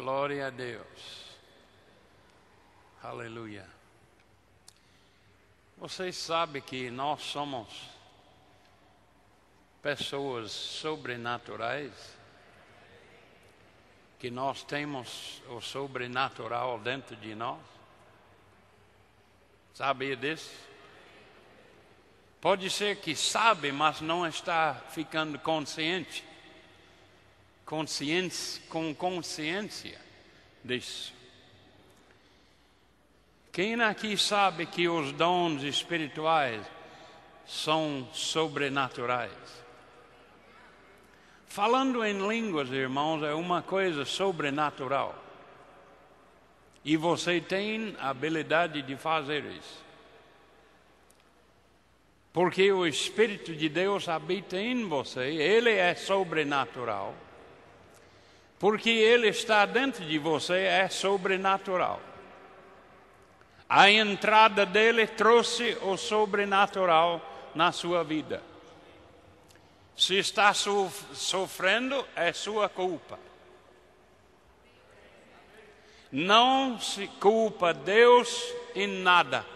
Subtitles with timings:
[0.00, 1.36] Glória a Deus.
[3.02, 3.66] Aleluia.
[5.76, 7.68] Você sabe que nós somos
[9.82, 11.92] pessoas sobrenaturais?
[14.18, 17.60] Que nós temos o sobrenatural dentro de nós?
[19.74, 20.50] Sabia disso?
[22.40, 26.29] Pode ser que sabe, mas não está ficando consciente.
[27.70, 29.96] Consciência, com consciência
[30.64, 31.14] disso.
[33.52, 36.66] Quem aqui sabe que os dons espirituais
[37.46, 39.30] são sobrenaturais?
[41.46, 45.14] Falando em línguas, irmãos, é uma coisa sobrenatural.
[46.84, 49.84] E você tem a habilidade de fazer isso.
[52.32, 57.14] Porque o Espírito de Deus habita em você, ele é sobrenatural.
[58.60, 61.98] Porque ele está dentro de você, é sobrenatural.
[63.66, 67.22] A entrada dele trouxe o sobrenatural
[67.54, 68.42] na sua vida.
[69.96, 73.18] Se está sofrendo, é sua culpa.
[76.12, 79.46] Não se culpa Deus em nada.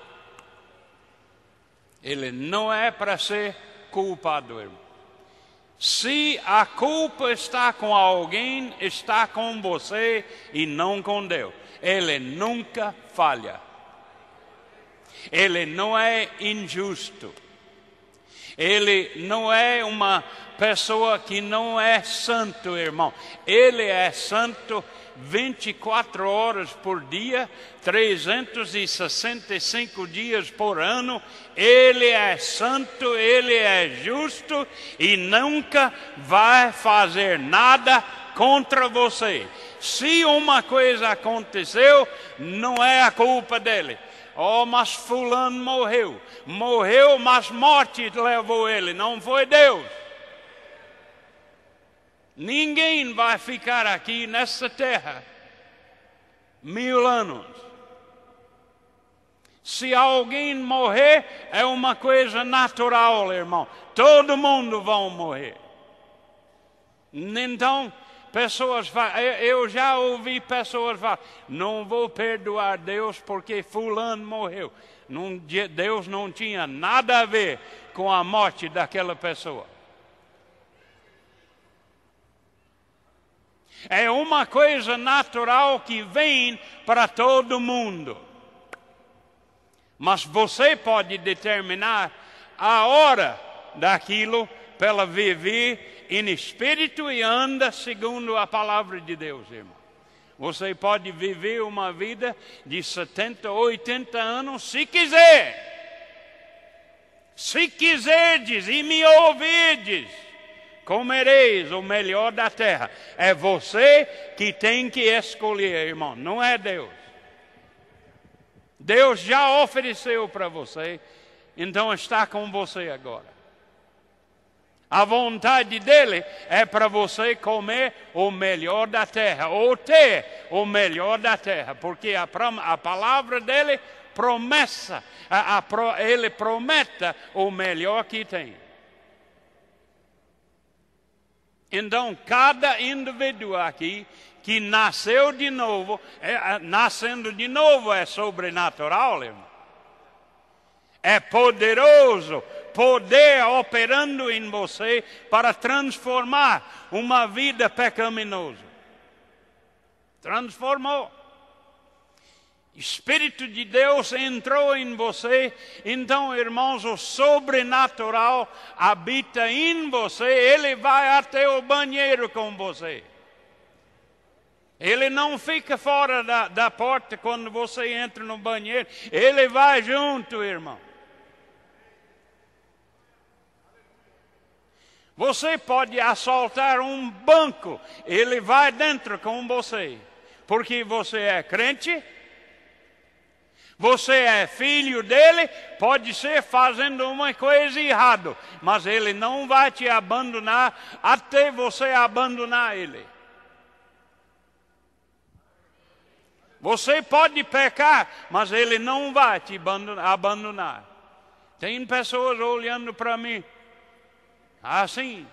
[2.03, 3.55] Ele não é para ser
[3.91, 4.84] culpado, irmão.
[5.85, 11.53] Se a culpa está com alguém, está com você e não com Deus.
[11.83, 13.61] Ele nunca falha.
[15.31, 17.35] Ele não é injusto.
[18.57, 20.25] Ele não é uma
[20.57, 23.13] pessoa que não é santo, irmão.
[23.47, 24.83] Ele é santo
[25.17, 27.49] 24 horas por dia,
[27.83, 31.23] 365 dias por ano.
[31.57, 34.67] Ele é santo, ele é justo
[34.99, 38.05] e nunca vai fazer nada
[38.35, 39.47] contra você.
[39.81, 43.99] Se uma coisa aconteceu, não é a culpa dele.
[44.37, 46.21] Oh, mas Fulano morreu.
[46.45, 49.85] Morreu, mas morte levou ele, não foi Deus.
[52.37, 55.23] Ninguém vai ficar aqui nessa terra
[56.63, 57.47] mil anos.
[59.63, 63.67] Se alguém morrer, é uma coisa natural, irmão.
[63.95, 65.57] Todo mundo vai morrer.
[67.13, 67.93] Então,
[68.33, 71.19] pessoas falam, eu já ouvi pessoas falar,
[71.49, 74.73] não vou perdoar Deus porque fulano morreu.
[75.71, 77.59] Deus não tinha nada a ver
[77.95, 79.74] com a morte daquela pessoa.
[83.89, 88.17] É uma coisa natural que vem para todo mundo.
[89.99, 92.13] Mas você pode determinar
[92.59, 93.41] a hora
[93.77, 99.75] daquilo para viver em espírito e anda segundo a palavra de Deus, irmão.
[100.39, 105.73] Você pode viver uma vida de 70, 80 anos se quiser.
[107.37, 110.09] Se quiserdes e me ouvirdes
[110.85, 112.91] comereis o melhor da terra.
[113.17, 114.07] É você
[114.37, 116.91] que tem que escolher, irmão, não é Deus.
[118.79, 121.01] Deus já ofereceu para você,
[121.57, 123.35] então está com você agora.
[124.91, 131.19] A vontade dele é para você comer o melhor da terra, ou ter o melhor
[131.19, 132.29] da terra, porque a,
[132.63, 133.81] a palavra dele
[134.15, 138.55] promessa, a, a, ele promete o melhor que tem.
[141.77, 144.07] Então, cada indivíduo aqui
[144.45, 149.45] que nasceu de novo, é, nascendo de novo é sobrenatural, irmão.
[151.03, 152.43] É poderoso,
[152.73, 158.65] poder operando em você para transformar uma vida pecaminosa.
[160.23, 161.11] Transformou.
[162.77, 165.53] Espírito de Deus entrou em você,
[165.85, 173.05] então, irmãos, o sobrenatural habita em você, ele vai até o banheiro com você.
[174.81, 180.43] Ele não fica fora da, da porta quando você entra no banheiro, ele vai junto,
[180.43, 180.79] irmão.
[185.17, 189.97] Você pode assaltar um banco, ele vai dentro com você,
[190.45, 192.03] porque você é crente
[193.79, 195.49] você é filho dele,
[195.79, 202.77] pode ser fazendo uma coisa errada, mas ele não vai te abandonar até você abandonar
[202.77, 203.07] ele.
[206.61, 209.61] Você pode pecar, mas ele não vai te
[210.03, 210.85] abandonar.
[211.59, 213.45] Tem pessoas olhando para mim
[214.65, 215.27] assim.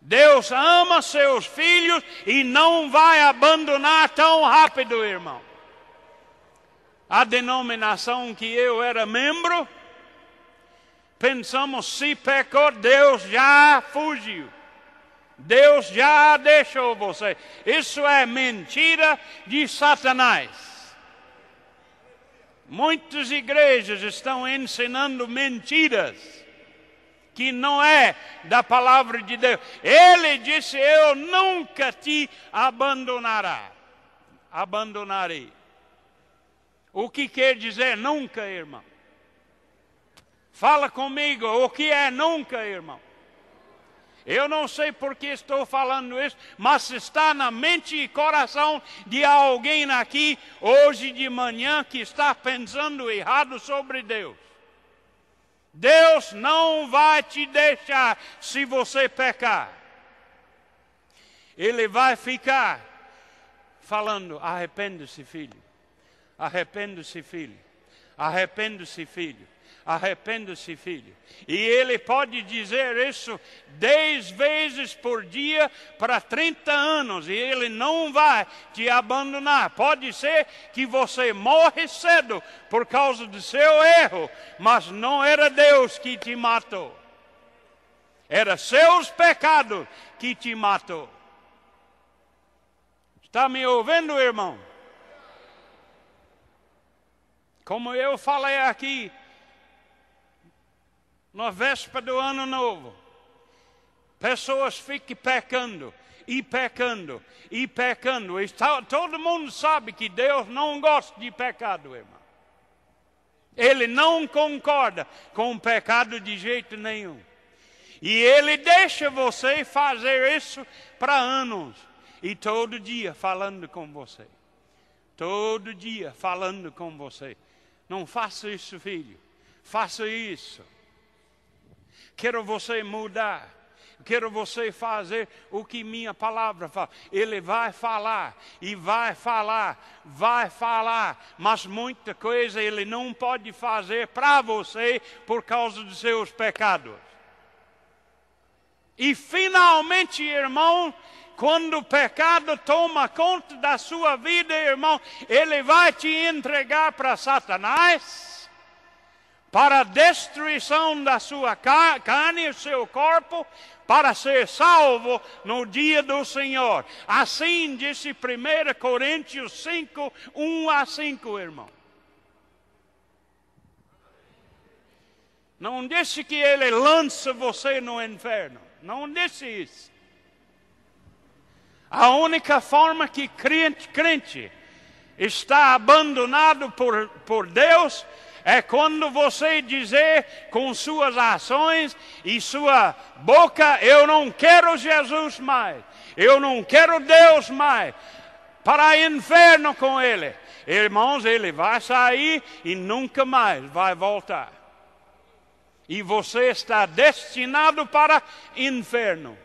[0.00, 5.40] Deus ama seus filhos e não vai abandonar tão rápido, irmão.
[7.08, 9.66] A denominação que eu era membro,
[11.18, 14.48] pensamos se pecou, Deus já fugiu.
[15.38, 17.36] Deus já deixou você.
[17.64, 20.50] Isso é mentira de Satanás.
[22.68, 26.16] Muitas igrejas estão ensinando mentiras
[27.34, 29.60] que não é da palavra de Deus.
[29.84, 33.70] Ele disse: Eu nunca te abandonará.
[34.50, 35.52] Abandonarei.
[36.98, 38.82] O que quer dizer nunca, irmão?
[40.50, 42.98] Fala comigo, o que é nunca, irmão?
[44.24, 49.22] Eu não sei por que estou falando isso, mas está na mente e coração de
[49.26, 54.34] alguém aqui hoje de manhã que está pensando errado sobre Deus.
[55.74, 59.70] Deus não vai te deixar se você pecar.
[61.58, 62.80] Ele vai ficar
[63.82, 65.65] falando: arrependa-se, filho.
[66.38, 67.58] Arrependa-se, filho.
[68.16, 69.46] Arrependa-se, filho
[69.86, 71.16] arrependa-se, filho.
[71.46, 73.38] E ele pode dizer isso
[73.68, 79.70] dez vezes por dia para 30 anos, e ele não vai te abandonar.
[79.70, 84.28] Pode ser que você morre cedo por causa do seu erro,
[84.58, 86.98] mas não era Deus que te matou.
[88.28, 89.86] Era seus pecados
[90.18, 91.08] que te matou.
[93.22, 94.65] Está me ouvindo, irmão?
[97.66, 99.10] Como eu falei aqui,
[101.34, 102.94] na véspera do ano novo,
[104.20, 105.92] pessoas ficam pecando
[106.28, 107.20] e pecando
[107.50, 108.40] e pecando.
[108.40, 108.46] E
[108.88, 112.20] todo mundo sabe que Deus não gosta de pecado, irmão.
[113.56, 115.04] Ele não concorda
[115.34, 117.20] com o pecado de jeito nenhum.
[118.00, 120.64] E ele deixa você fazer isso
[121.00, 121.76] para anos.
[122.22, 124.28] E todo dia falando com você.
[125.16, 127.36] Todo dia falando com você.
[127.88, 129.18] Não faça isso, filho.
[129.62, 130.62] Faça isso.
[132.16, 133.56] Quero você mudar.
[134.04, 136.90] Quero você fazer o que minha palavra fala.
[137.10, 144.08] Ele vai falar e vai falar, vai falar, mas muita coisa ele não pode fazer
[144.08, 146.94] para você por causa dos seus pecados.
[148.98, 150.94] E finalmente, irmão,
[151.36, 158.36] quando o pecado toma conta da sua vida, irmão, ele vai te entregar para Satanás
[159.56, 163.46] para a destruição da sua carne e seu corpo,
[163.86, 166.84] para ser salvo no dia do Senhor.
[167.08, 171.68] Assim disse 1 Coríntios 5, 1 a 5, irmão.
[175.58, 178.60] Não disse que ele lança você no inferno.
[178.82, 179.95] Não disse isso.
[181.90, 184.50] A única forma que crente, crente
[185.18, 188.04] está abandonado por, por Deus
[188.44, 195.82] é quando você dizer com suas ações e sua boca: Eu não quero Jesus mais,
[196.16, 197.94] eu não quero Deus mais,
[198.62, 200.34] para inferno com Ele.
[200.66, 204.52] Irmãos, ele vai sair e nunca mais vai voltar.
[205.88, 208.20] E você está destinado para
[208.56, 209.38] inferno.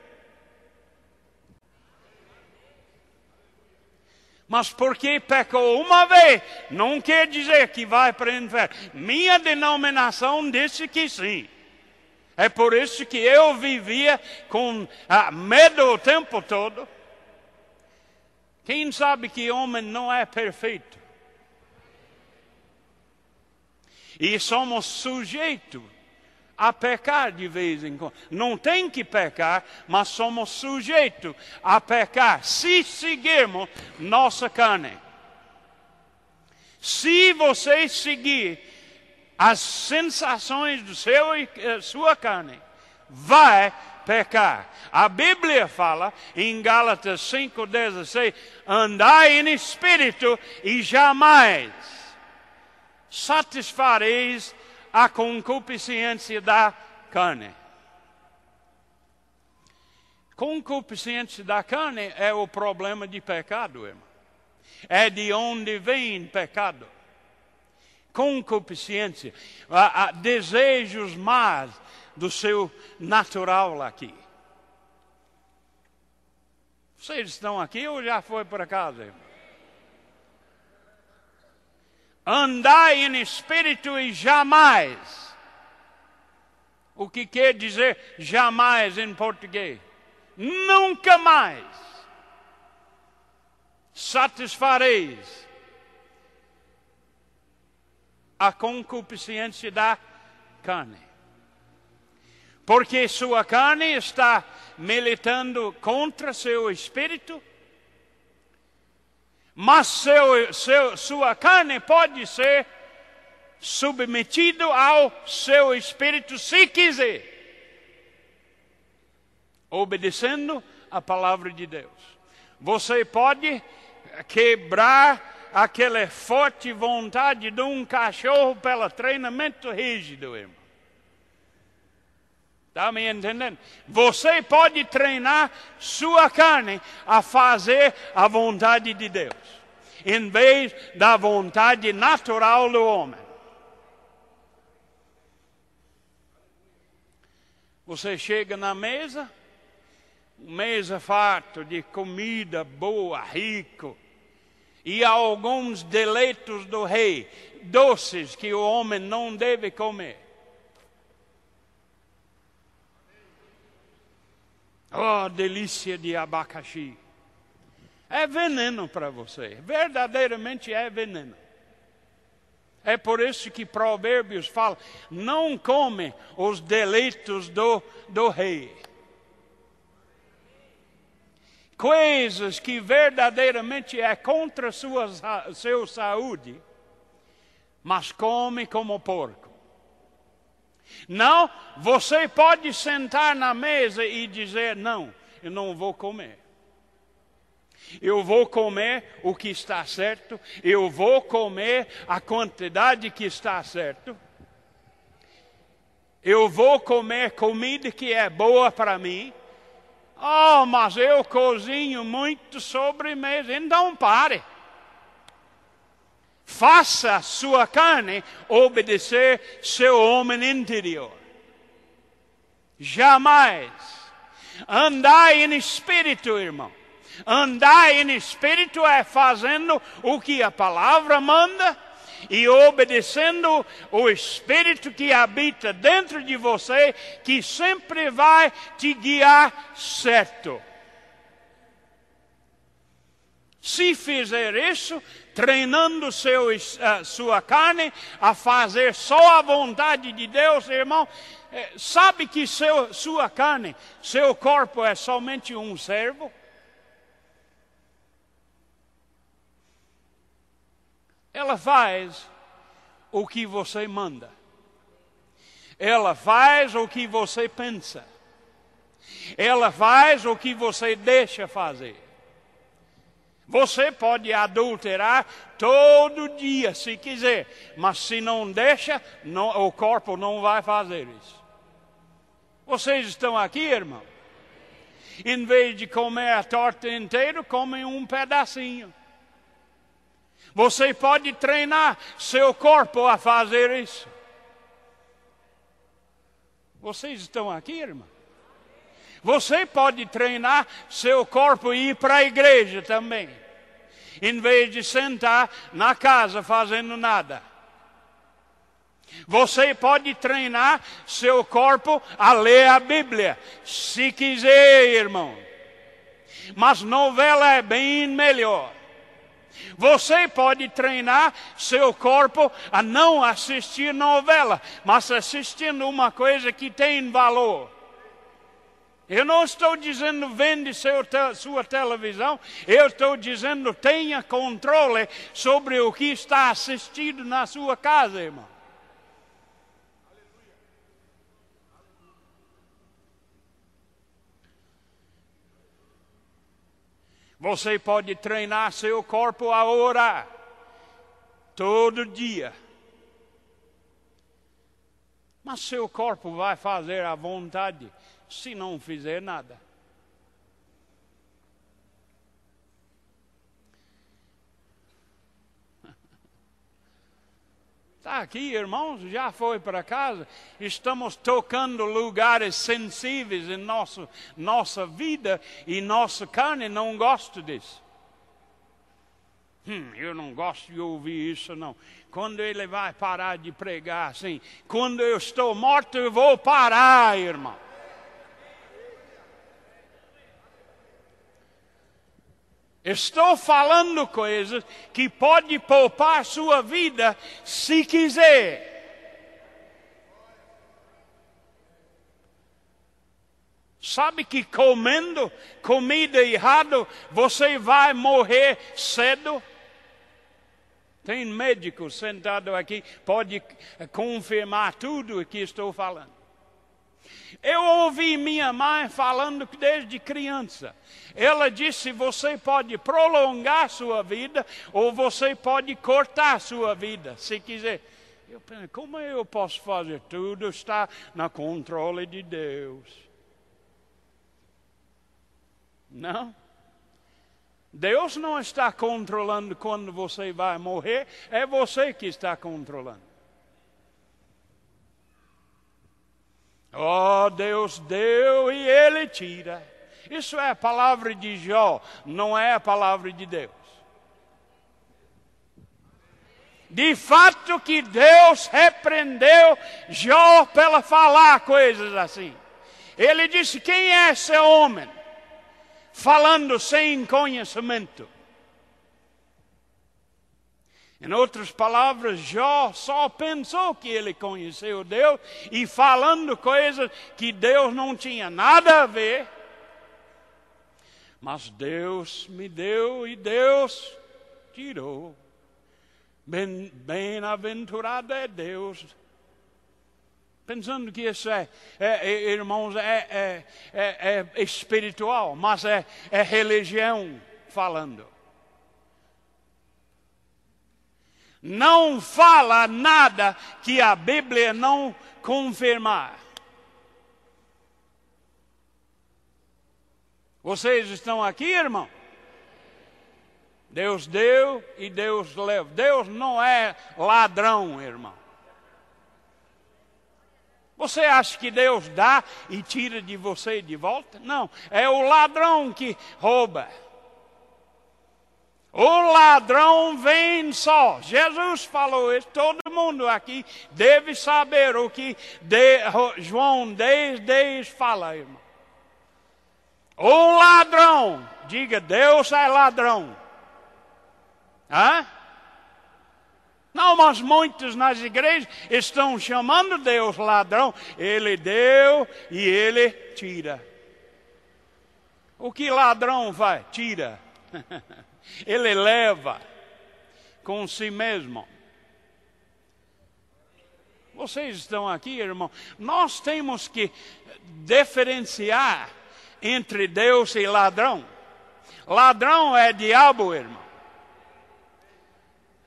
[4.52, 8.76] Mas porque pecou uma vez, não quer dizer que vai para o inferno.
[8.94, 11.48] Minha denominação disse que sim.
[12.36, 16.86] É por isso que eu vivia com ah, medo o tempo todo.
[18.66, 21.00] Quem sabe que homem não é perfeito?
[24.20, 25.82] E somos sujeitos
[26.62, 28.14] a pecar de vez em quando.
[28.30, 34.96] Não tem que pecar, mas somos sujeitos a pecar se seguirmos nossa carne.
[36.80, 38.60] Se você seguir
[39.36, 41.48] as sensações do seu eh,
[41.82, 42.62] sua carne,
[43.10, 43.74] vai
[44.06, 44.70] pecar.
[44.92, 48.36] A Bíblia fala em Gálatas 5,16:
[48.68, 51.72] andai em espírito e jamais
[53.10, 54.56] satisfareis
[54.92, 56.74] a concupiscência da
[57.10, 57.54] carne.
[60.36, 64.08] Concupiscência da carne é o problema de pecado, irmão.
[64.90, 66.88] É de onde vem pecado.
[68.12, 69.34] Concupiscência,
[69.70, 71.72] a, a, desejos más
[72.16, 72.70] do seu
[73.00, 74.14] natural aqui.
[76.98, 79.31] Vocês estão aqui ou já foi para casa, irmão?
[82.26, 84.98] Andai em espírito e jamais.
[86.96, 89.80] O que quer dizer jamais em português?
[90.42, 91.66] nunca mais
[93.94, 95.48] satisfareis
[98.40, 99.98] a concupiscência da
[100.64, 100.98] carne.
[102.66, 104.44] Porque sua carne está
[104.78, 107.42] militando contra seu espírito,
[109.56, 112.66] mas seu, seu, sua carne pode ser
[113.60, 117.24] submetido ao seu espírito se quiser,
[119.70, 121.92] obedecendo a palavra de Deus.
[122.60, 123.62] Você pode
[124.28, 130.61] quebrar aquela forte vontade de um cachorro pelo treinamento rígido, irmão.
[132.72, 133.58] Está me entendendo?
[133.86, 139.36] Você pode treinar sua carne a fazer a vontade de Deus,
[140.06, 143.20] em vez da vontade natural do homem.
[147.86, 149.30] Você chega na mesa,
[150.38, 153.98] mesa farta de comida boa, rico,
[154.86, 157.30] e alguns deleitos do rei,
[157.64, 160.31] doces que o homem não deve comer.
[164.92, 166.98] Oh, delícia de abacaxi.
[168.10, 171.36] É veneno para você, verdadeiramente é veneno.
[172.84, 174.78] É por isso que Provérbios fala:
[175.10, 178.76] não come os deleitos do, do rei.
[181.78, 185.10] Coisas que verdadeiramente é contra sua
[185.54, 186.62] seu saúde,
[187.82, 189.51] mas come como porco.
[191.08, 196.40] Não, você pode sentar na mesa e dizer: não, eu não vou comer.
[198.02, 204.18] Eu vou comer o que está certo, eu vou comer a quantidade que está certo.
[206.24, 209.34] Eu vou comer comida que é boa para mim.
[210.16, 213.54] Oh, mas eu cozinho muito sobremesa.
[213.54, 214.44] Então pare.
[216.46, 221.12] Faça sua carne obedecer seu homem interior.
[222.80, 223.72] Jamais.
[224.68, 226.72] Andai em espírito, irmão.
[227.26, 231.78] Andar em espírito é fazendo o que a palavra manda
[232.30, 236.94] e obedecendo o espírito que habita dentro de você,
[237.24, 240.62] que sempre vai te guiar certo.
[243.62, 245.02] Se fizer isso,
[245.34, 251.08] treinando seu, uh, sua carne a fazer só a vontade de Deus, irmão,
[251.52, 256.32] eh, sabe que seu, sua carne, seu corpo é somente um servo?
[261.34, 262.28] Ela faz
[263.12, 264.30] o que você manda.
[265.80, 268.06] Ela faz o que você pensa.
[269.38, 272.11] Ela faz o que você deixa fazer.
[273.52, 275.26] Você pode adulterar
[275.58, 281.36] todo dia se quiser, mas se não deixa, não, o corpo não vai fazer isso.
[282.66, 284.02] Vocês estão aqui, irmão?
[285.26, 288.94] Em vez de comer a torta inteira, comem um pedacinho.
[290.56, 294.08] Você pode treinar seu corpo a fazer isso.
[296.80, 298.11] Vocês estão aqui, irmão?
[299.24, 303.30] Você pode treinar seu corpo e ir para a igreja também,
[304.22, 307.44] em vez de sentar na casa fazendo nada.
[309.28, 315.38] Você pode treinar seu corpo a ler a Bíblia, se quiser, irmão.
[316.56, 318.74] Mas novela é bem melhor.
[319.78, 327.12] Você pode treinar seu corpo a não assistir novela, mas assistindo uma coisa que tem
[327.12, 327.81] valor.
[329.12, 335.92] Eu não estou dizendo vende seu, sua televisão, eu estou dizendo tenha controle sobre o
[335.92, 338.48] que está assistido na sua casa, irmão.
[347.38, 350.26] Você pode treinar seu corpo a orar
[351.54, 352.54] todo dia.
[355.44, 357.92] Mas seu corpo vai fazer a vontade
[358.32, 359.60] se não fizer nada.
[367.98, 370.26] Está aqui, irmãos, já foi para casa.
[370.60, 374.08] Estamos tocando lugares sensíveis em nosso,
[374.38, 377.84] nossa vida e nossa carne não gosta disso.
[379.68, 381.76] Hum, eu não gosto de ouvir isso, não.
[382.10, 387.71] Quando ele vai parar de pregar assim, quando eu estou morto, eu vou parar, irmão.
[392.84, 398.72] Estou falando coisas que pode poupar sua vida se quiser.
[403.80, 409.42] Sabe que comendo comida errada você vai morrer cedo?
[411.04, 413.42] Tem médico sentado aqui, pode
[413.92, 416.21] confirmar tudo o que estou falando.
[417.42, 420.76] Eu ouvi minha mãe falando desde criança.
[421.16, 427.82] Ela disse: você pode prolongar sua vida ou você pode cortar sua vida, se quiser.
[428.30, 430.00] Eu pensei, como eu posso fazer?
[430.08, 432.88] Tudo está na controle de Deus.
[435.90, 436.34] Não.
[437.74, 443.11] Deus não está controlando quando você vai morrer, é você que está controlando.
[446.74, 449.62] Oh, Deus deu e Ele tira.
[450.10, 453.52] Isso é a palavra de Jó, não é a palavra de Deus.
[456.70, 459.58] De fato que Deus repreendeu
[459.90, 462.34] Jó pela falar coisas assim.
[462.98, 464.90] Ele disse: Quem é esse homem?
[465.92, 468.08] Falando sem conhecimento.
[471.02, 475.20] Em outras palavras, Jó só pensou que ele conheceu Deus
[475.52, 479.28] e falando coisas que Deus não tinha nada a ver.
[481.20, 483.92] Mas Deus me deu e Deus
[484.54, 485.16] tirou.
[486.24, 488.86] Bem-aventurado é Deus.
[490.46, 496.22] Pensando que isso é, é, é irmãos, é, é, é, é espiritual, mas é, é
[496.22, 498.06] religião falando.
[501.42, 506.20] Não fala nada que a Bíblia não confirmar.
[510.44, 511.88] Vocês estão aqui, irmão?
[513.70, 515.70] Deus deu e Deus leva.
[515.70, 518.14] Deus não é ladrão, irmão.
[520.78, 524.20] Você acha que Deus dá e tira de você de volta?
[524.20, 526.68] Não, é o ladrão que rouba.
[528.74, 531.00] O ladrão vem só.
[531.02, 532.28] Jesus falou isso.
[532.28, 535.80] Todo mundo aqui deve saber o que de,
[536.18, 538.40] João 10, 10 fala, irmão.
[539.98, 543.16] O ladrão, diga, Deus é ladrão.
[544.70, 545.06] Hã?
[546.74, 550.74] Não, mas muitos nas igrejas estão chamando Deus ladrão.
[550.98, 553.62] Ele deu e ele tira.
[555.38, 556.64] O que ladrão faz?
[556.72, 557.20] Tira.
[558.46, 559.42] Ele leva
[560.44, 561.48] com si mesmo.
[564.14, 565.50] Vocês estão aqui, irmão.
[565.80, 566.92] Nós temos que
[567.66, 568.90] diferenciar
[569.42, 571.06] entre Deus e ladrão.
[571.88, 573.62] Ladrão é diabo, irmão.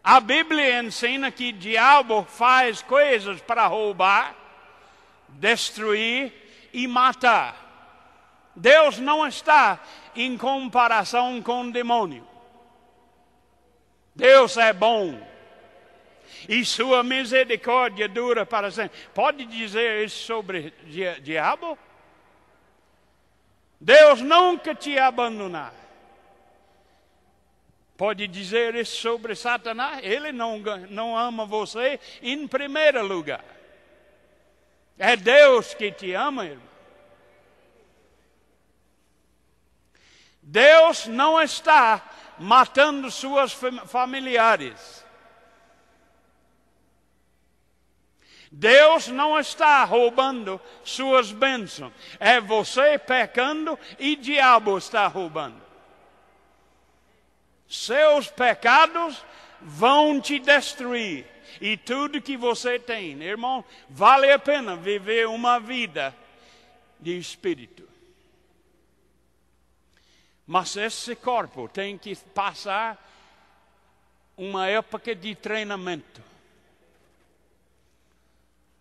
[0.03, 4.37] A Bíblia ensina que diabo faz coisas para roubar,
[5.29, 6.33] destruir
[6.73, 7.57] e matar.
[8.55, 9.81] Deus não está
[10.15, 12.34] em comparação com o demônio.
[14.15, 15.21] Deus é bom.
[16.49, 18.99] E sua misericórdia dura para sempre.
[19.15, 21.79] Pode dizer isso sobre o diabo?
[23.81, 25.75] Deus nunca te abandonar.
[27.97, 30.01] Pode dizer isso sobre Satanás?
[30.03, 30.59] Ele não,
[30.91, 33.45] não ama você em primeiro lugar.
[34.99, 36.75] É Deus que te ama, irmão.
[40.43, 42.03] Deus não está
[42.39, 43.53] matando suas
[43.87, 45.05] familiares.
[48.51, 51.93] Deus não está roubando suas bênçãos.
[52.21, 55.61] É você pecando e diabo está roubando.
[57.69, 59.25] Seus pecados
[59.61, 61.27] vão te destruir.
[61.61, 66.15] E tudo que você tem, irmão, vale a pena viver uma vida
[67.01, 67.94] de espírito.
[70.47, 73.03] Mas esse corpo tem que passar
[74.37, 76.23] uma época de treinamento.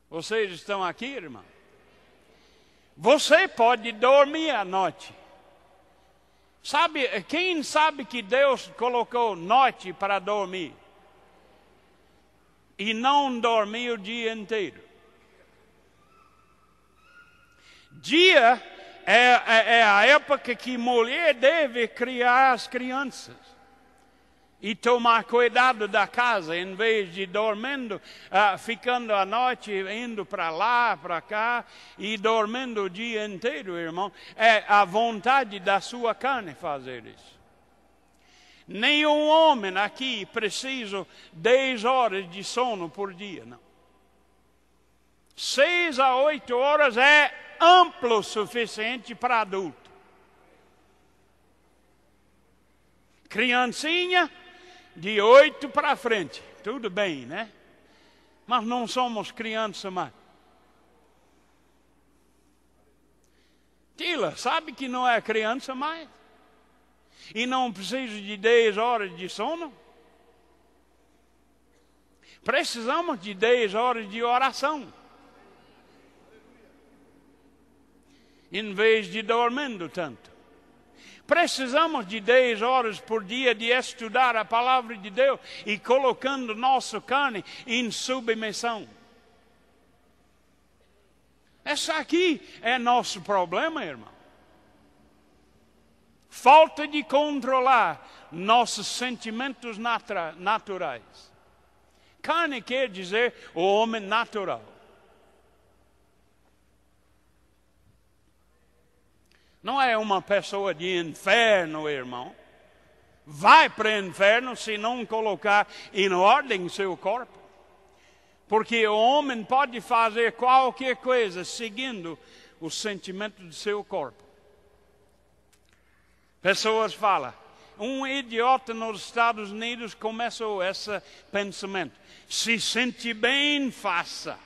[0.09, 1.43] Vocês estão aqui, irmão?
[2.95, 5.13] Você pode dormir à noite.
[6.61, 10.73] Sabe, quem sabe que Deus colocou noite para dormir?
[12.77, 14.81] E não dormir o dia inteiro.
[17.91, 18.61] Dia
[19.05, 23.35] é, é, é a época que mulher deve criar as crianças
[24.63, 30.49] e tomar cuidado da casa, em vez de dormindo, uh, ficando à noite, indo para
[30.49, 31.65] lá, para cá
[31.97, 34.09] e dormindo o dia inteiro, irmão.
[34.37, 37.33] É a vontade da sua carne fazer isso.
[38.65, 43.59] Nenhum homem aqui precisa 10 horas de sono por dia, não.
[45.35, 49.91] Seis a oito horas é amplo o suficiente para adulto.
[53.29, 54.31] Criancinha,
[54.95, 57.51] de oito para frente, tudo bem, né?
[58.45, 60.13] Mas não somos crianças mais.
[63.95, 66.09] Tila, sabe que não é criança mais?
[67.33, 69.73] E não precisa de 10 horas de sono?
[72.43, 74.91] Precisamos de 10 horas de oração.
[78.53, 80.31] Em vez de dormindo tanto.
[81.25, 87.01] Precisamos de 10 horas por dia de estudar a palavra de Deus e colocando nossa
[87.01, 88.87] carne em submissão.
[91.65, 94.11] Essa aqui é nosso problema, irmão.
[96.29, 101.31] Falta de controlar nossos sentimentos naturais.
[102.21, 104.72] Carne quer dizer o homem natural.
[109.63, 112.35] Não é uma pessoa de inferno, irmão.
[113.25, 117.39] Vai para o inferno se não colocar em ordem seu corpo.
[118.49, 122.19] Porque o homem pode fazer qualquer coisa seguindo
[122.59, 124.21] o sentimento do seu corpo.
[126.41, 127.33] Pessoas falam,
[127.79, 131.95] um idiota nos Estados Unidos começou esse pensamento.
[132.27, 134.37] Se sente bem, faça.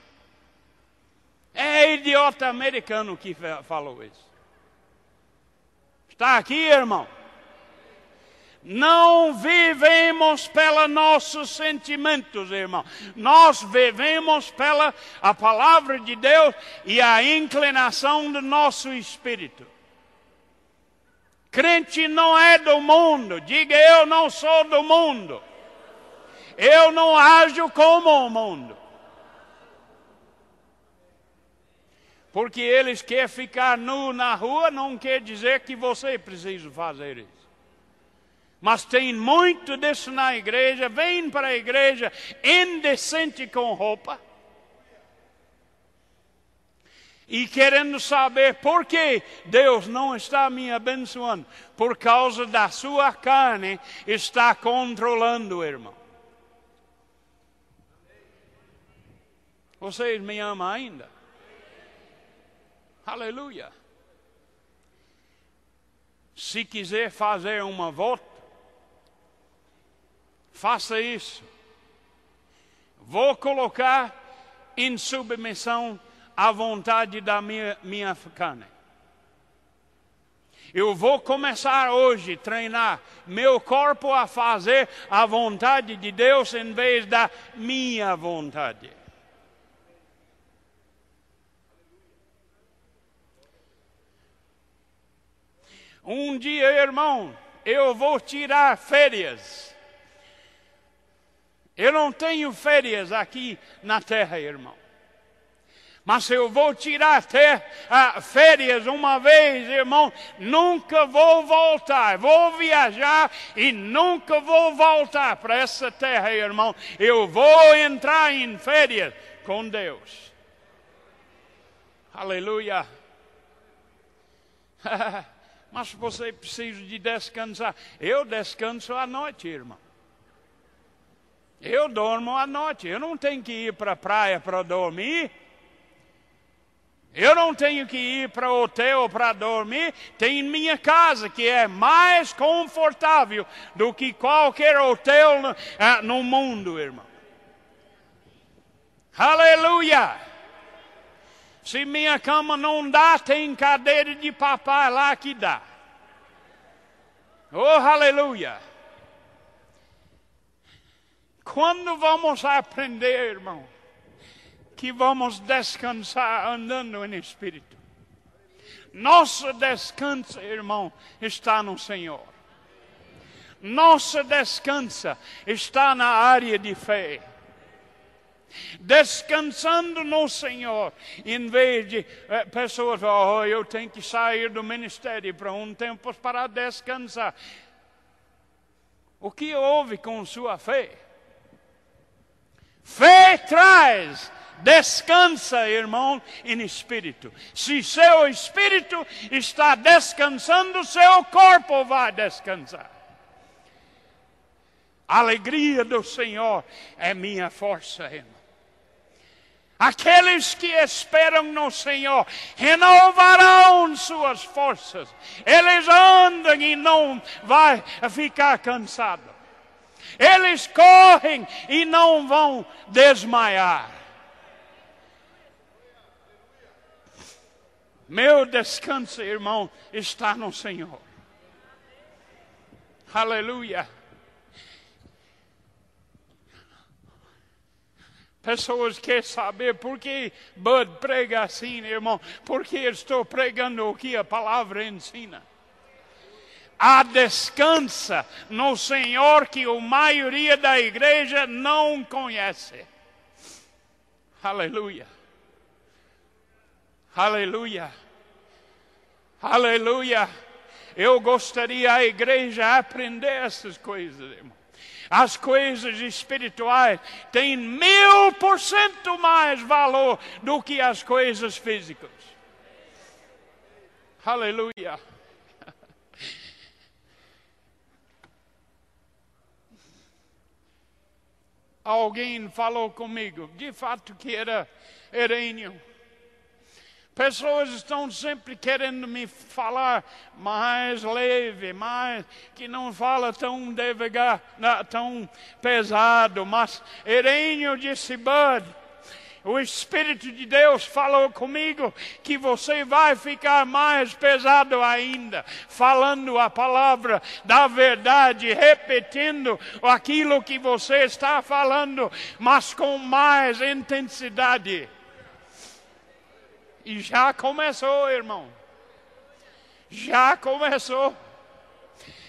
[1.52, 4.27] É idiota americano que falou isso.
[6.18, 7.06] Está aqui, irmão.
[8.60, 12.84] Não vivemos pelos nossos sentimentos, irmão.
[13.14, 19.64] Nós vivemos pela a palavra de Deus e a inclinação do nosso espírito.
[21.52, 23.40] Crente não é do mundo.
[23.40, 25.40] Diga eu não sou do mundo.
[26.56, 28.76] Eu não ajo como o mundo.
[32.32, 37.48] Porque eles querem ficar nu na rua, não quer dizer que você precisa fazer isso.
[38.60, 42.12] Mas tem muito disso na igreja, vem para a igreja
[42.42, 44.20] indecente com roupa.
[47.28, 51.46] E querendo saber por que Deus não está me abençoando.
[51.76, 55.94] Por causa da sua carne está controlando, irmão.
[59.78, 61.17] Vocês me amam ainda?
[63.08, 63.72] Aleluia.
[66.36, 68.22] Se quiser fazer uma volta,
[70.52, 71.42] faça isso.
[73.00, 74.14] Vou colocar
[74.76, 75.98] em submissão
[76.36, 78.66] a vontade da minha, minha carne.
[80.74, 86.74] Eu vou começar hoje a treinar meu corpo a fazer a vontade de Deus em
[86.74, 88.97] vez da minha vontade.
[96.10, 99.76] Um dia, irmão, eu vou tirar férias.
[101.76, 104.74] Eu não tenho férias aqui na terra, irmão.
[106.06, 112.16] Mas eu vou tirar até ah, férias uma vez, irmão, nunca vou voltar.
[112.16, 116.74] Vou viajar e nunca vou voltar para essa terra, irmão.
[116.98, 119.12] Eu vou entrar em férias
[119.44, 120.32] com Deus.
[122.14, 122.86] Aleluia.
[125.70, 127.74] Mas você precisa de descansar.
[128.00, 129.78] Eu descanso à noite, irmão.
[131.60, 132.86] Eu dormo à noite.
[132.88, 135.30] Eu não tenho que ir para a praia para dormir.
[137.14, 139.92] Eu não tenho que ir para o hotel para dormir.
[140.16, 146.78] Tem minha casa que é mais confortável do que qualquer hotel no, uh, no mundo,
[146.78, 147.06] irmão.
[149.16, 150.27] Aleluia!
[151.68, 155.60] Se minha cama não dá, tem cadeira de papai lá que dá.
[157.52, 158.58] Oh, aleluia!
[161.44, 163.68] Quando vamos aprender, irmão,
[164.78, 167.76] que vamos descansar andando em espírito?
[168.90, 172.26] Nosso descanso, irmão, está no Senhor.
[173.60, 177.20] Nossa descansa está na área de fé
[178.80, 180.92] descansando no Senhor,
[181.24, 186.12] em vez de eh, pessoas, oh, eu tenho que sair do ministério para um tempo
[186.14, 187.34] para descansar.
[189.20, 190.90] O que houve com sua fé?
[192.82, 194.30] Fé traz
[194.62, 197.32] descansa, irmão, em espírito.
[197.54, 202.90] Se seu espírito está descansando, seu corpo vai descansar.
[205.06, 206.64] A alegria do Senhor
[206.98, 208.37] é minha força, irmão.
[209.78, 215.08] Aqueles que esperam no Senhor renovarão suas forças.
[215.46, 219.22] Eles andam e não vai ficar cansado.
[220.18, 223.88] Eles correm e não vão desmaiar.
[228.08, 230.98] Meu descanso, irmão, está no Senhor.
[233.12, 233.88] Aleluia.
[238.48, 242.18] Pessoas querem saber por que Bud prega assim, irmão.
[242.46, 245.42] Porque estou pregando o que a palavra ensina.
[246.78, 252.86] Há descansa no Senhor que a maioria da igreja não conhece.
[254.42, 255.06] Aleluia.
[257.14, 257.92] Aleluia.
[259.42, 260.26] Aleluia.
[260.96, 264.57] Eu gostaria a igreja aprender essas coisas, irmão.
[265.10, 267.00] As coisas espirituais
[267.32, 272.10] têm mil por cento mais valor do que as coisas físicas.
[274.24, 275.00] Aleluia.
[281.82, 284.68] Alguém falou comigo, de fato que era
[285.10, 285.80] Herênio.
[287.18, 290.04] Pessoas estão sempre querendo me falar
[290.38, 294.40] mais leve, mais que não fala tão devagar,
[294.88, 295.28] tão
[295.60, 296.46] pesado.
[296.46, 298.64] Mas Erênio disse, Bud,
[299.42, 306.48] o Espírito de Deus falou comigo que você vai ficar mais pesado ainda, falando a
[306.48, 314.88] palavra da verdade, repetindo aquilo que você está falando, mas com mais intensidade.
[316.88, 318.48] E já começou, irmão.
[319.90, 321.14] Já começou.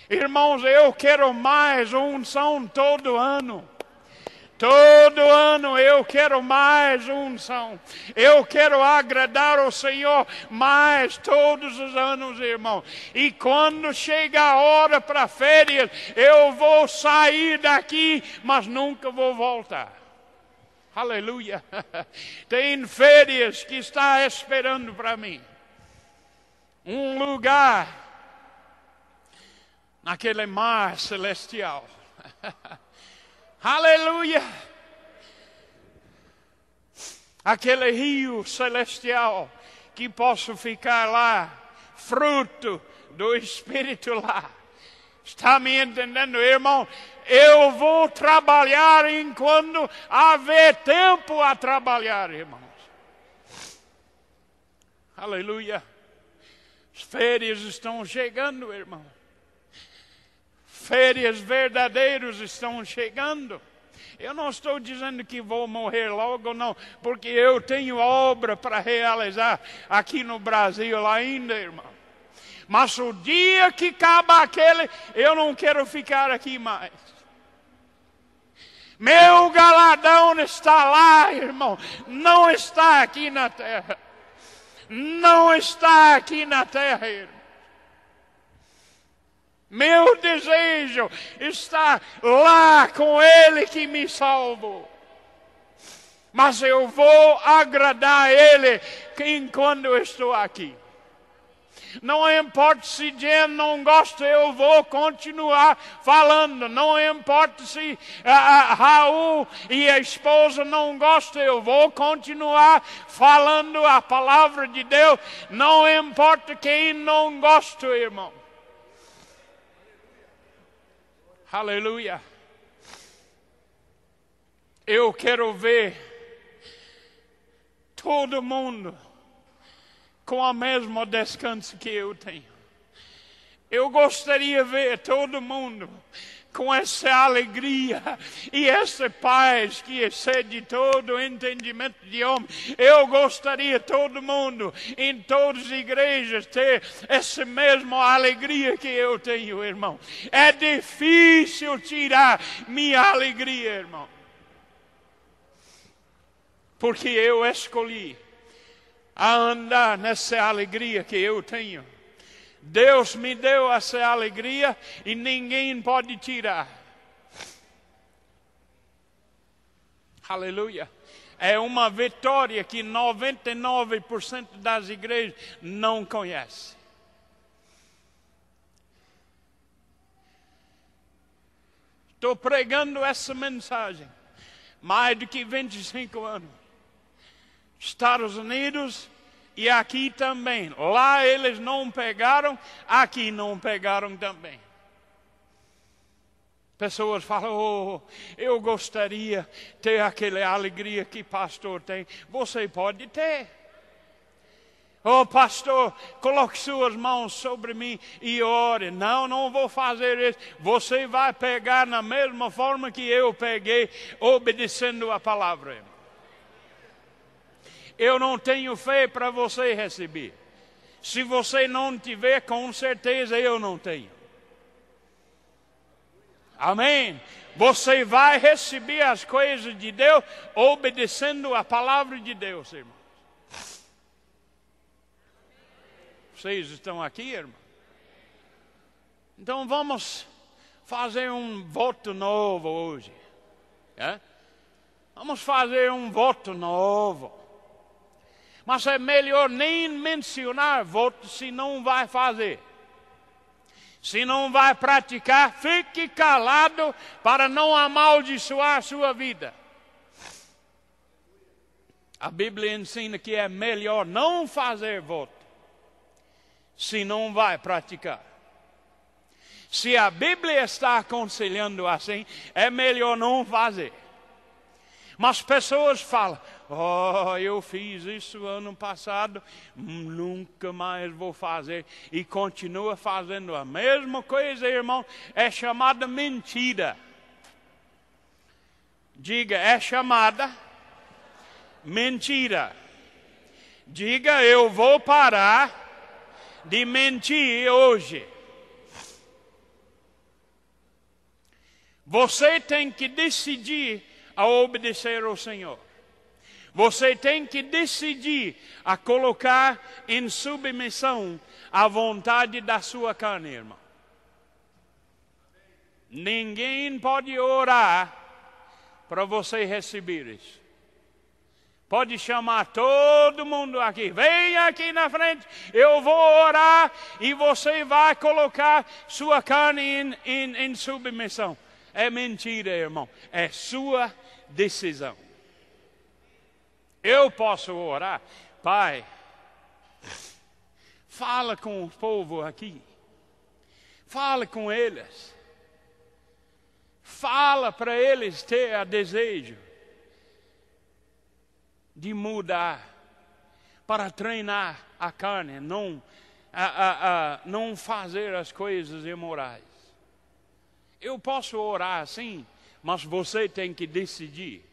[0.09, 3.65] Irmãos, eu quero mais unção todo ano.
[4.57, 7.79] Todo ano eu quero mais unção.
[8.13, 12.83] Eu quero agradar o Senhor mais todos os anos, irmão.
[13.15, 19.98] E quando chega a hora para férias, eu vou sair daqui, mas nunca vou voltar.
[20.99, 21.63] Aleluia.
[22.49, 25.41] Tem férias que está esperando para mim.
[26.85, 27.87] Um lugar
[30.03, 31.87] naquele mar celestial.
[33.63, 34.43] Aleluia.
[37.45, 39.49] Aquele rio celestial
[39.95, 41.49] que posso ficar lá,
[41.95, 42.81] fruto
[43.11, 44.51] do Espírito lá.
[45.23, 46.85] Está me entendendo, irmão?
[47.29, 52.59] Eu vou trabalhar enquanto haver tempo a trabalhar, irmãos.
[55.15, 55.83] Aleluia.
[56.95, 59.05] As férias estão chegando, irmão.
[60.65, 63.61] Férias verdadeiras estão chegando.
[64.17, 69.61] Eu não estou dizendo que vou morrer logo, não, porque eu tenho obra para realizar
[69.87, 71.85] aqui no Brasil ainda, irmão.
[72.67, 76.91] Mas o dia que acaba aquele, eu não quero ficar aqui mais.
[78.99, 81.79] Meu galadão está lá, irmão.
[82.05, 83.97] Não está aqui na terra.
[84.89, 87.39] Não está aqui na terra, irmão.
[89.69, 91.09] Meu desejo
[91.39, 94.89] está lá com Ele que me salvou.
[96.33, 98.81] Mas eu vou agradar Ele
[99.23, 100.75] enquanto estou aqui.
[102.01, 106.69] Não importa se Jen não gosta, eu vou continuar falando.
[106.69, 113.85] Não importa se uh, uh, Raul e a esposa não gostam, eu vou continuar falando
[113.85, 115.19] a palavra de Deus.
[115.49, 118.31] Não importa quem não gosta, irmão.
[121.51, 122.21] Aleluia.
[124.85, 126.09] Eu quero ver
[127.95, 128.95] todo mundo
[130.29, 132.43] com o mesmo descanso que eu tenho.
[133.71, 135.89] Eu gostaria de ver todo mundo
[136.53, 137.99] com essa alegria
[138.53, 142.47] e essa paz que excede todo entendimento de homem.
[142.77, 149.63] Eu gostaria todo mundo em todas as igrejas ter essa mesma alegria que eu tenho,
[149.63, 149.99] irmão.
[150.31, 154.07] É difícil tirar minha alegria, irmão.
[156.77, 158.28] Porque eu escolhi
[159.21, 161.85] a andar nessa alegria que eu tenho.
[162.61, 166.69] Deus me deu essa alegria e ninguém pode tirar.
[170.25, 170.89] Aleluia.
[171.37, 176.77] É uma vitória que 99% das igrejas não conhece.
[182.13, 184.07] Estou pregando essa mensagem
[184.81, 186.58] mais do que 25 anos.
[187.79, 189.09] Estados Unidos
[189.55, 190.73] e aqui também.
[190.77, 194.59] Lá eles não pegaram, aqui não pegaram também.
[196.77, 198.01] Pessoas falam, oh,
[198.37, 199.45] eu gostaria
[199.81, 202.07] ter aquela alegria que pastor tem.
[202.29, 203.47] Você pode ter.
[205.03, 208.91] Oh, pastor, coloque suas mãos sobre mim e ore.
[208.91, 210.39] Não, não vou fazer isso.
[210.59, 213.89] Você vai pegar na mesma forma que eu peguei,
[214.19, 215.88] obedecendo a palavra.
[217.99, 220.33] Eu não tenho fé para você receber.
[221.03, 224.09] Se você não tiver, com certeza eu não tenho.
[226.57, 227.21] Amém?
[227.57, 230.23] Você vai receber as coisas de Deus
[230.55, 232.95] obedecendo a palavra de Deus, irmão.
[236.35, 237.55] Vocês estão aqui, irmão?
[239.37, 240.25] Então vamos
[240.85, 243.11] fazer um voto novo hoje.
[243.97, 244.21] É?
[245.13, 247.38] Vamos fazer um voto novo.
[248.69, 252.59] Mas é melhor nem mencionar voto se não vai fazer.
[253.99, 259.55] Se não vai praticar, fique calado para não amaldiçoar a sua vida.
[262.19, 265.33] A Bíblia ensina que é melhor não fazer voto
[266.77, 268.23] se não vai praticar.
[269.71, 273.91] Se a Bíblia está aconselhando assim, é melhor não fazer.
[275.17, 276.39] Mas pessoas falam:
[276.71, 279.41] Oh, eu fiz isso ano passado,
[279.75, 281.83] nunca mais vou fazer.
[282.11, 285.03] E continua fazendo a mesma coisa, irmão.
[285.33, 286.95] É chamada mentira.
[289.15, 290.55] Diga, é chamada
[291.83, 292.75] mentira.
[293.87, 295.73] Diga, eu vou parar
[296.65, 298.23] de mentir hoje.
[302.05, 304.03] Você tem que decidir
[304.35, 305.88] a obedecer ao Senhor.
[306.79, 311.37] Você tem que decidir a colocar em submissão
[311.69, 313.77] a vontade da sua carne, irmão.
[316.09, 318.15] Ninguém pode orar
[319.09, 320.61] para você receber isso.
[321.89, 324.09] Pode chamar todo mundo aqui.
[324.11, 325.45] Vem aqui na frente.
[325.73, 331.57] Eu vou orar e você vai colocar sua carne em, em, em submissão.
[331.93, 333.09] É mentira, irmão.
[333.33, 334.15] É sua
[334.47, 335.28] decisão.
[337.09, 338.21] Eu posso orar.
[338.61, 339.03] Pai,
[341.07, 342.79] fala com o povo aqui.
[344.05, 345.35] Fala com eles.
[347.01, 349.57] Fala para eles ter a desejo
[351.95, 352.87] de mudar,
[353.87, 356.01] para treinar a carne, não,
[356.53, 359.63] a, a, a, não fazer as coisas imorais.
[361.01, 362.45] Eu posso orar assim,
[362.83, 364.63] mas você tem que decidir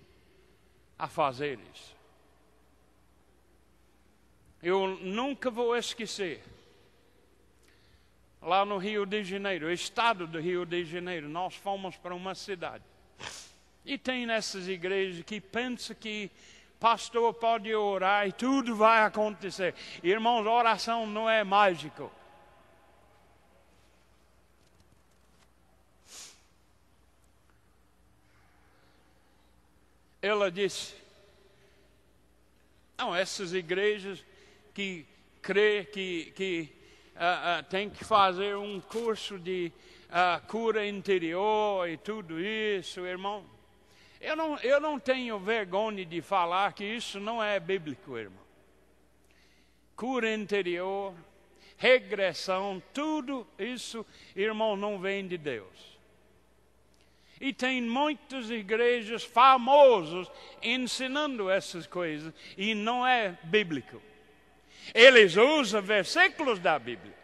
[0.99, 1.96] a fazer isso.
[4.63, 6.43] Eu nunca vou esquecer.
[8.41, 12.85] Lá no Rio de Janeiro, estado do Rio de Janeiro, nós fomos para uma cidade.
[13.85, 16.31] E tem nessas igrejas que pensam que
[16.79, 19.75] pastor pode orar e tudo vai acontecer.
[20.03, 22.11] Irmãos, oração não é mágico.
[30.21, 30.95] Ela disse:
[32.99, 34.25] Não, essas igrejas
[34.77, 35.07] que
[35.41, 36.69] crê que, que
[37.15, 39.73] uh, uh, tem que fazer um curso de
[40.11, 43.43] uh, cura interior e tudo isso, irmão.
[44.21, 48.45] Eu não, eu não tenho vergonha de falar que isso não é bíblico, irmão.
[49.97, 51.15] Cura interior,
[51.79, 55.99] regressão, tudo isso, irmão, não vem de Deus.
[57.41, 60.31] E tem muitas igrejas famosas
[60.63, 64.03] ensinando essas coisas e não é bíblico.
[64.95, 67.15] Eles usam versículos da Bíblia.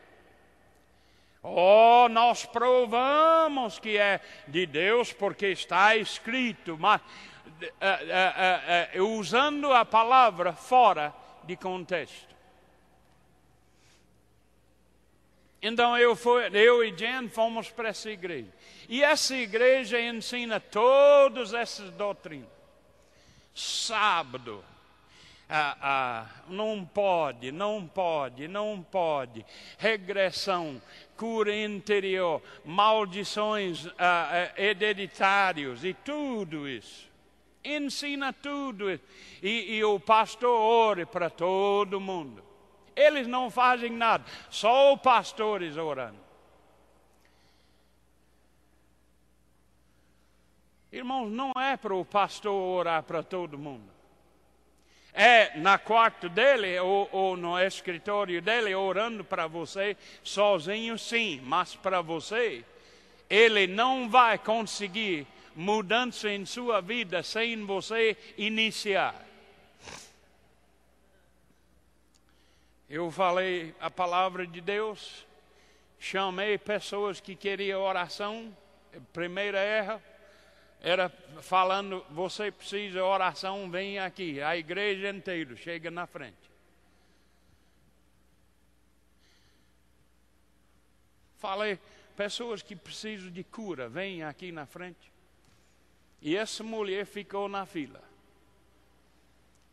[1.43, 9.73] Oh, nós provamos que é de Deus porque está escrito, mas uh, uh, uh, usando
[9.73, 11.13] a palavra fora
[11.43, 12.33] de contexto.
[15.61, 18.53] Então eu, fui, eu e Jen fomos para essa igreja.
[18.89, 22.51] E essa igreja ensina todas essas doutrinas.
[23.55, 24.65] Sábado,
[25.55, 29.45] ah, ah, não pode, não pode, não pode.
[29.77, 30.81] Regressão,
[31.15, 37.07] cura interior, maldições ah, ah hereditárias e tudo isso.
[37.63, 39.05] Ensina tudo isso.
[39.43, 42.43] E, e o pastor ore para todo mundo.
[42.97, 46.23] Eles não fazem nada, só os pastores orando.
[50.91, 53.92] Irmãos, não é para o pastor orar para todo mundo.
[55.15, 61.75] É na quarto dele ou, ou no escritório dele orando para você sozinho, sim, mas
[61.77, 62.65] para você,
[63.29, 69.15] ele não vai conseguir mudança em sua vida sem você iniciar.
[72.89, 75.27] Eu falei a palavra de Deus,
[75.99, 78.55] chamei pessoas que queriam oração,
[79.13, 80.03] primeira erra,
[80.85, 81.09] era
[81.41, 84.43] falando, você precisa oração, vem aqui.
[84.43, 86.51] A igreja inteira chega na frente.
[91.39, 91.79] Falei,
[92.17, 95.13] pessoas que precisam de cura, vem aqui na frente.
[96.21, 98.03] E essa mulher ficou na fila.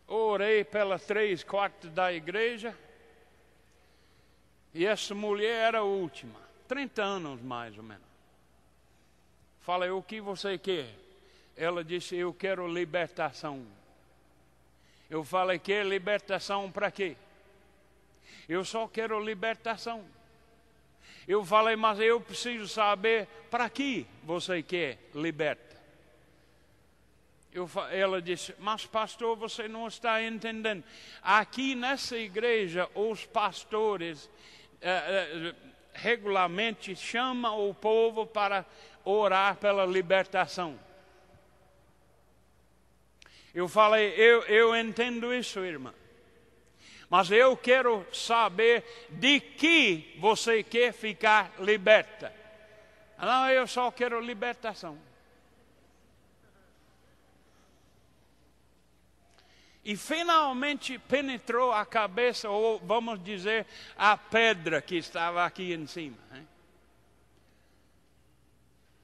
[0.08, 2.76] Orei pelas três quartos da igreja
[4.74, 8.09] e essa mulher era a última, 30 anos mais ou menos.
[9.62, 10.88] Falei, o que você quer?
[11.56, 13.66] Ela disse, eu quero libertação.
[15.10, 17.16] Eu falei, quer libertação para quê?
[18.48, 20.06] Eu só quero libertação.
[21.28, 25.70] Eu falei, mas eu preciso saber para que você quer liberta.
[27.52, 30.84] Eu, ela disse, mas pastor, você não está entendendo.
[31.22, 34.30] Aqui nessa igreja, os pastores
[34.82, 35.56] é, é,
[35.94, 38.66] regularmente chama o povo para
[39.04, 40.80] orar pela libertação.
[43.54, 45.94] Eu falei, eu, eu entendo isso, irmã.
[47.10, 52.34] Mas eu quero saber de que você quer ficar liberta.
[53.18, 54.98] Não, eu só quero libertação.
[59.90, 63.66] e finalmente penetrou a cabeça, ou vamos dizer,
[63.98, 66.16] a pedra que estava aqui em cima.
[66.32, 66.48] Hein?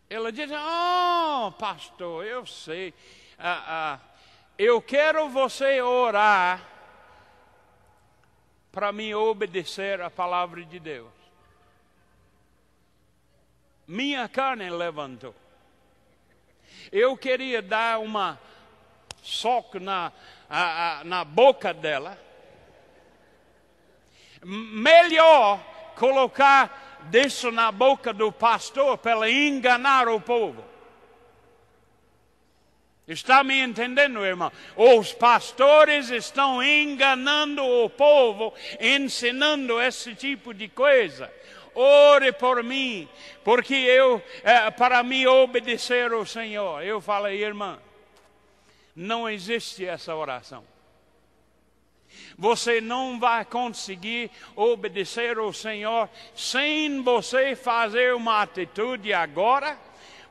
[0.09, 2.93] Ela disse: Oh, pastor, eu sei,
[3.37, 3.99] ah, ah,
[4.57, 6.61] eu quero você orar
[8.71, 11.11] para me obedecer a palavra de Deus.
[13.87, 15.35] Minha carne levantou.
[16.91, 18.39] Eu queria dar uma
[19.21, 20.11] soco na,
[20.47, 22.17] a, a, na boca dela,
[24.43, 25.59] melhor
[25.95, 30.63] colocar isso na boca do pastor para enganar o povo.
[33.07, 34.51] Está me entendendo, irmão?
[34.75, 41.31] Os pastores estão enganando o povo, ensinando esse tipo de coisa.
[41.75, 43.07] Ore por mim,
[43.43, 46.81] porque eu, é, para me obedecer ao Senhor.
[46.83, 47.77] Eu falei, irmã,
[48.95, 50.63] não existe essa oração.
[52.37, 59.77] Você não vai conseguir obedecer ao Senhor sem você fazer uma atitude agora.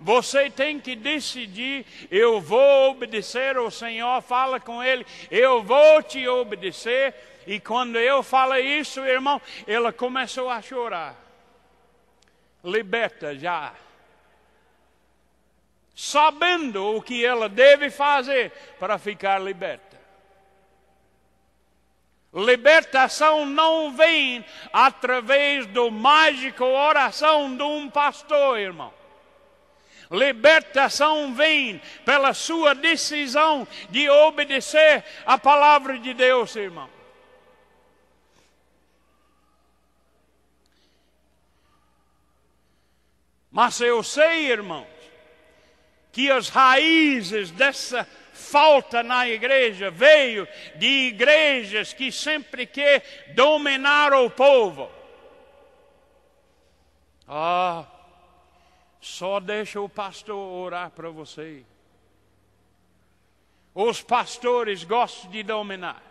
[0.01, 4.21] Você tem que decidir: eu vou obedecer ao Senhor.
[4.23, 7.15] Fala com Ele, eu vou te obedecer.
[7.47, 11.17] E quando eu falo isso, irmão, ela começou a chorar.
[12.63, 13.75] Liberta já
[15.95, 19.94] sabendo o que ela deve fazer para ficar liberta.
[22.35, 28.93] Libertação não vem através do mágico oração de um pastor, irmão.
[30.11, 36.91] Libertação vem pela sua decisão de obedecer a palavra de Deus, irmão.
[43.51, 44.85] Mas eu sei, irmão,
[46.11, 54.29] que as raízes dessa falta na igreja veio de igrejas que sempre quer dominar o
[54.29, 54.91] povo.
[57.27, 57.87] Ah,
[59.01, 61.65] só deixa o pastor orar para você.
[63.75, 66.03] Os pastores gostam de dominar.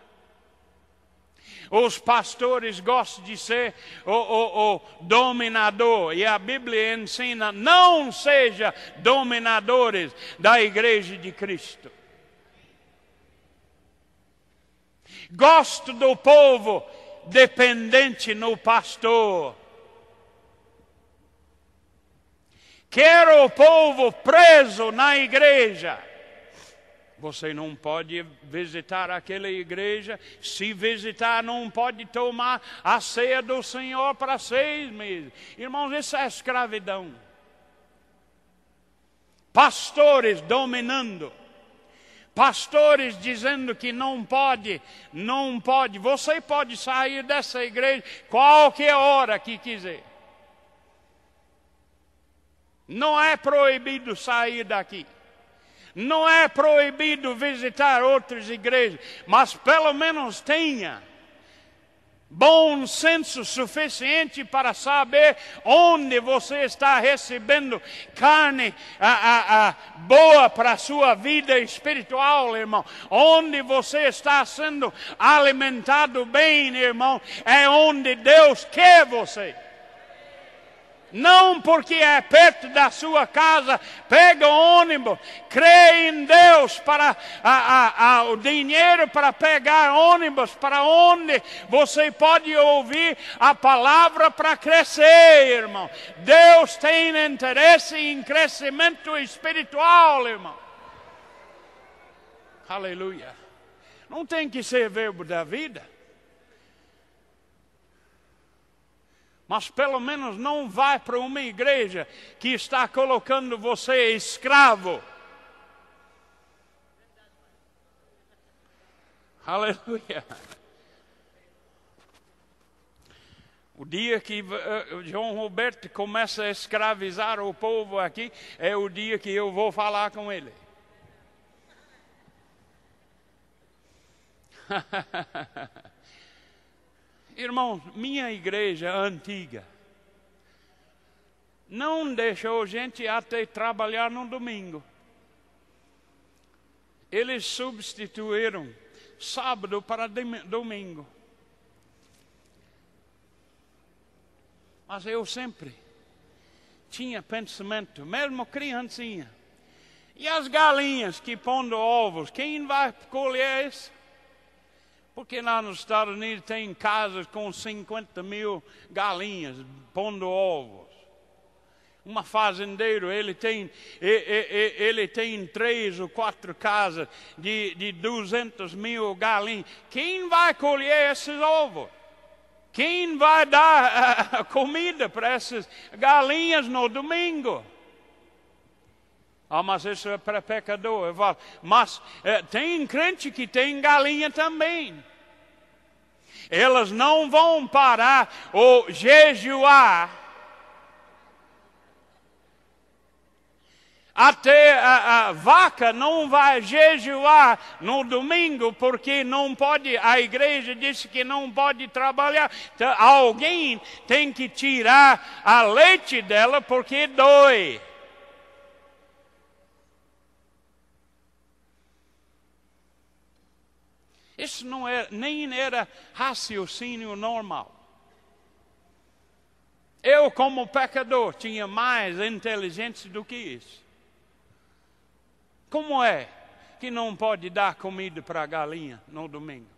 [1.69, 3.73] Os pastores gostam de ser
[4.05, 6.13] o, o, o, dominador.
[6.13, 11.91] E a Bíblia ensina: não seja dominadores da igreja de Cristo.
[15.35, 16.85] Gosto do povo
[17.25, 19.55] dependente no pastor.
[22.87, 25.99] Quero o povo preso na igreja.
[27.17, 30.19] Você não pode visitar aquela igreja.
[30.39, 35.33] Se visitar, não pode tomar a ceia do Senhor para seis meses.
[35.57, 37.11] Irmãos, isso é escravidão.
[39.51, 41.33] Pastores dominando.
[42.35, 44.81] Pastores dizendo que não pode,
[45.11, 45.99] não pode.
[45.99, 50.03] Você pode sair dessa igreja qualquer hora que quiser.
[52.87, 55.05] Não é proibido sair daqui.
[55.93, 61.03] Não é proibido visitar outras igrejas, mas pelo menos tenha
[62.35, 67.81] bom senso suficiente para saber onde você está recebendo
[68.15, 72.83] carne a, a, a boa para a sua vida espiritual, irmão.
[73.09, 79.55] Onde você está sendo alimentado bem, irmão, é onde Deus quer você
[81.13, 87.51] não porque é perto da sua casa, pega o ônibus, crê em Deus para a,
[87.51, 94.57] a, a, o dinheiro para pegar ônibus para onde você pode ouvir a palavra para
[94.57, 95.87] crescer, irmão.
[96.17, 100.57] Deus tem interesse em crescimento espiritual, irmão.
[102.67, 103.35] Aleluia.
[104.09, 105.92] Não tem que ser verbo da vida.
[109.47, 112.07] Mas pelo menos não vai para uma igreja
[112.39, 115.01] que está colocando você escravo.
[119.45, 120.25] Aleluia.
[123.75, 129.19] O dia que uh, João Roberto começa a escravizar o povo aqui é o dia
[129.19, 130.53] que eu vou falar com ele.
[137.35, 139.65] Irmão, minha igreja antiga
[141.73, 144.83] não deixou gente até trabalhar no domingo.
[147.11, 148.71] Eles substituíram
[149.19, 151.07] sábado para domingo.
[154.87, 155.73] Mas eu sempre
[156.91, 159.31] tinha pensamento, mesmo criancinha.
[160.15, 163.91] E as galinhas que pondo ovos, quem vai colher isso?
[165.15, 169.55] Porque lá nos Estados Unidos tem casas com 50 mil galinhas
[169.93, 170.91] pondo ovos.
[172.05, 177.07] Uma fazendeiro, ele tem, ele, tem três ou quatro casas
[177.37, 179.65] de, de 200 mil galinhas.
[179.89, 181.87] Quem vai colher esses ovos?
[182.73, 187.63] Quem vai dar comida para essas galinhas no domingo?
[189.55, 191.09] Ah, mas isso é para pecador.
[191.09, 195.03] Eu falo, mas é, tem crente que tem galinha também.
[196.49, 200.23] Elas não vão parar ou jejuar
[204.15, 211.07] Até a, a, vaca não vai jejuar no domingo porque não pode, a igreja disse
[211.07, 212.51] que não pode trabalhar.
[212.75, 217.81] Então, alguém tem que tirar a leite dela porque dói.
[224.43, 227.73] Isso não era, nem era raciocínio normal.
[230.01, 233.81] Eu, como pecador, tinha mais inteligência do que isso.
[235.69, 236.27] Como é
[236.77, 239.69] que não pode dar comida para a galinha no domingo?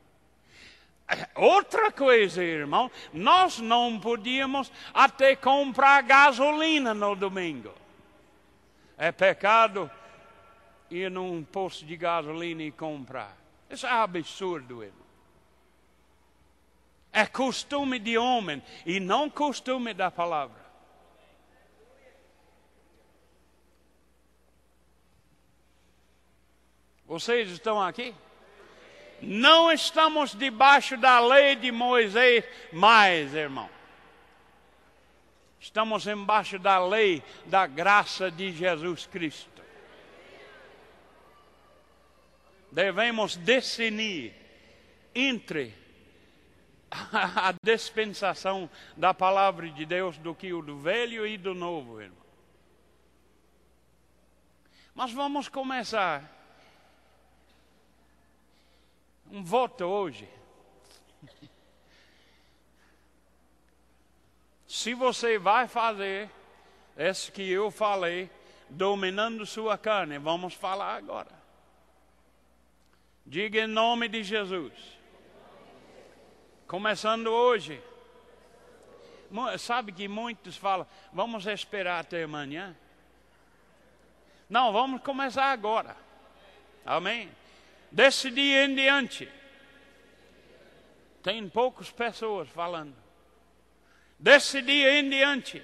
[1.36, 7.72] Outra coisa, irmão, nós não podíamos até comprar gasolina no domingo.
[8.98, 9.92] É pecado
[10.90, 13.45] ir num posto de gasolina e comprar.
[13.70, 15.06] É absurdo, irmão.
[17.12, 20.66] É costume de homem e não costume da palavra.
[27.06, 28.14] Vocês estão aqui?
[29.22, 32.44] Não estamos debaixo da lei de Moisés
[32.74, 33.70] mais, irmão.
[35.60, 39.55] Estamos embaixo da lei da graça de Jesus Cristo.
[42.76, 44.36] Devemos discernir
[45.16, 45.74] entre
[46.92, 52.26] a dispensação da palavra de Deus do que o do velho e do novo, irmão.
[54.94, 56.30] Mas vamos começar
[59.32, 60.28] um voto hoje.
[64.68, 66.30] Se você vai fazer
[66.98, 68.30] esse que eu falei,
[68.70, 71.45] dominando sua carne, vamos falar agora.
[73.26, 74.72] Diga em nome de Jesus.
[76.68, 77.82] Começando hoje.
[79.58, 82.76] Sabe que muitos falam, vamos esperar até amanhã?
[84.48, 85.98] Não, vamos começar agora.
[86.86, 87.32] Amém?
[87.92, 89.28] Desse dia em diante.
[91.24, 92.96] Tem poucas pessoas falando.
[94.20, 95.64] Desse dia em diante.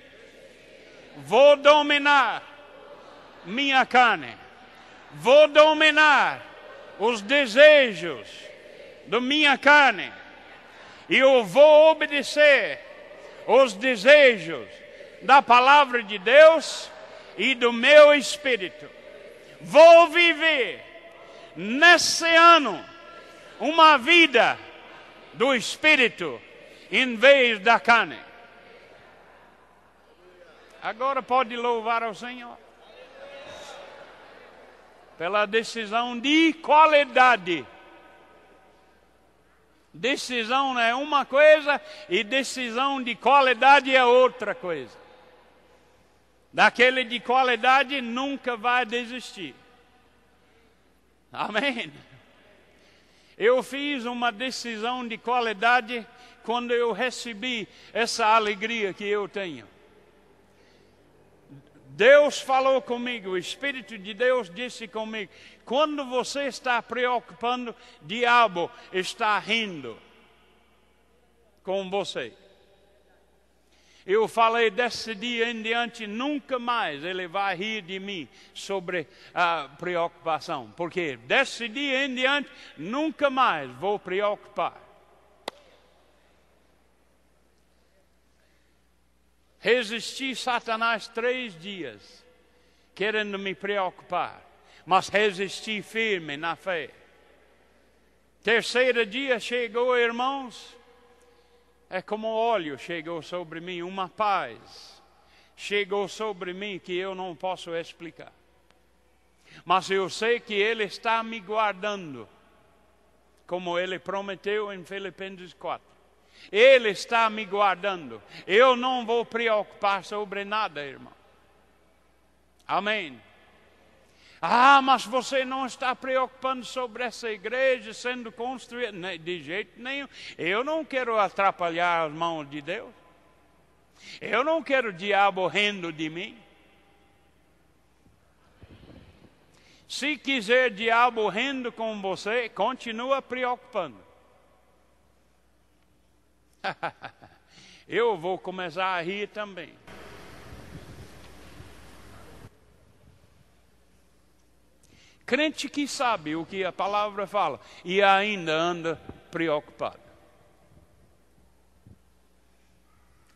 [1.17, 2.43] Vou dominar
[3.45, 4.35] minha carne.
[5.13, 6.50] Vou dominar
[7.01, 8.27] os desejos
[9.07, 10.13] da minha carne,
[11.09, 12.79] e eu vou obedecer
[13.47, 14.67] os desejos
[15.23, 16.91] da palavra de Deus
[17.35, 18.87] e do meu espírito.
[19.59, 20.79] vou viver
[21.55, 22.83] nesse ano
[23.59, 24.57] uma vida
[25.33, 26.39] do Espírito
[26.91, 28.19] em vez da carne.
[30.81, 32.57] Agora pode louvar ao Senhor
[35.21, 37.63] pela decisão de qualidade.
[39.93, 44.97] Decisão é uma coisa e decisão de qualidade é outra coisa.
[46.51, 49.53] Daquele de qualidade nunca vai desistir.
[51.31, 51.93] Amém.
[53.37, 56.03] Eu fiz uma decisão de qualidade
[56.43, 59.67] quando eu recebi essa alegria que eu tenho.
[61.93, 65.31] Deus falou comigo, o Espírito de Deus disse comigo:
[65.65, 69.97] quando você está preocupando, diabo está rindo
[71.63, 72.33] com você.
[74.05, 79.69] Eu falei desse dia em diante, nunca mais ele vai rir de mim sobre a
[79.77, 84.90] preocupação, porque desse dia em diante, nunca mais vou preocupar.
[89.61, 92.25] Resisti Satanás três dias,
[92.95, 94.41] querendo me preocupar,
[94.83, 96.89] mas resisti firme na fé.
[98.43, 100.75] Terceiro dia chegou, irmãos,
[101.91, 104.99] é como óleo chegou sobre mim, uma paz
[105.55, 108.33] chegou sobre mim que eu não posso explicar.
[109.63, 112.27] Mas eu sei que Ele está me guardando,
[113.45, 115.85] como Ele prometeu em Filipenses 4.
[116.51, 118.21] Ele está me guardando.
[118.45, 121.13] Eu não vou preocupar sobre nada, irmão.
[122.67, 123.21] Amém.
[124.41, 129.17] Ah, mas você não está preocupando sobre essa igreja sendo construída.
[129.17, 130.07] De jeito nenhum.
[130.37, 132.91] Eu não quero atrapalhar as mãos de Deus.
[134.19, 136.37] Eu não quero o diabo rindo de mim.
[139.87, 144.00] Se quiser diabo rindo com você, continua preocupando.
[147.87, 149.73] Eu vou começar a rir também.
[155.25, 158.95] Crente que sabe o que a palavra fala e ainda anda
[159.29, 159.99] preocupado.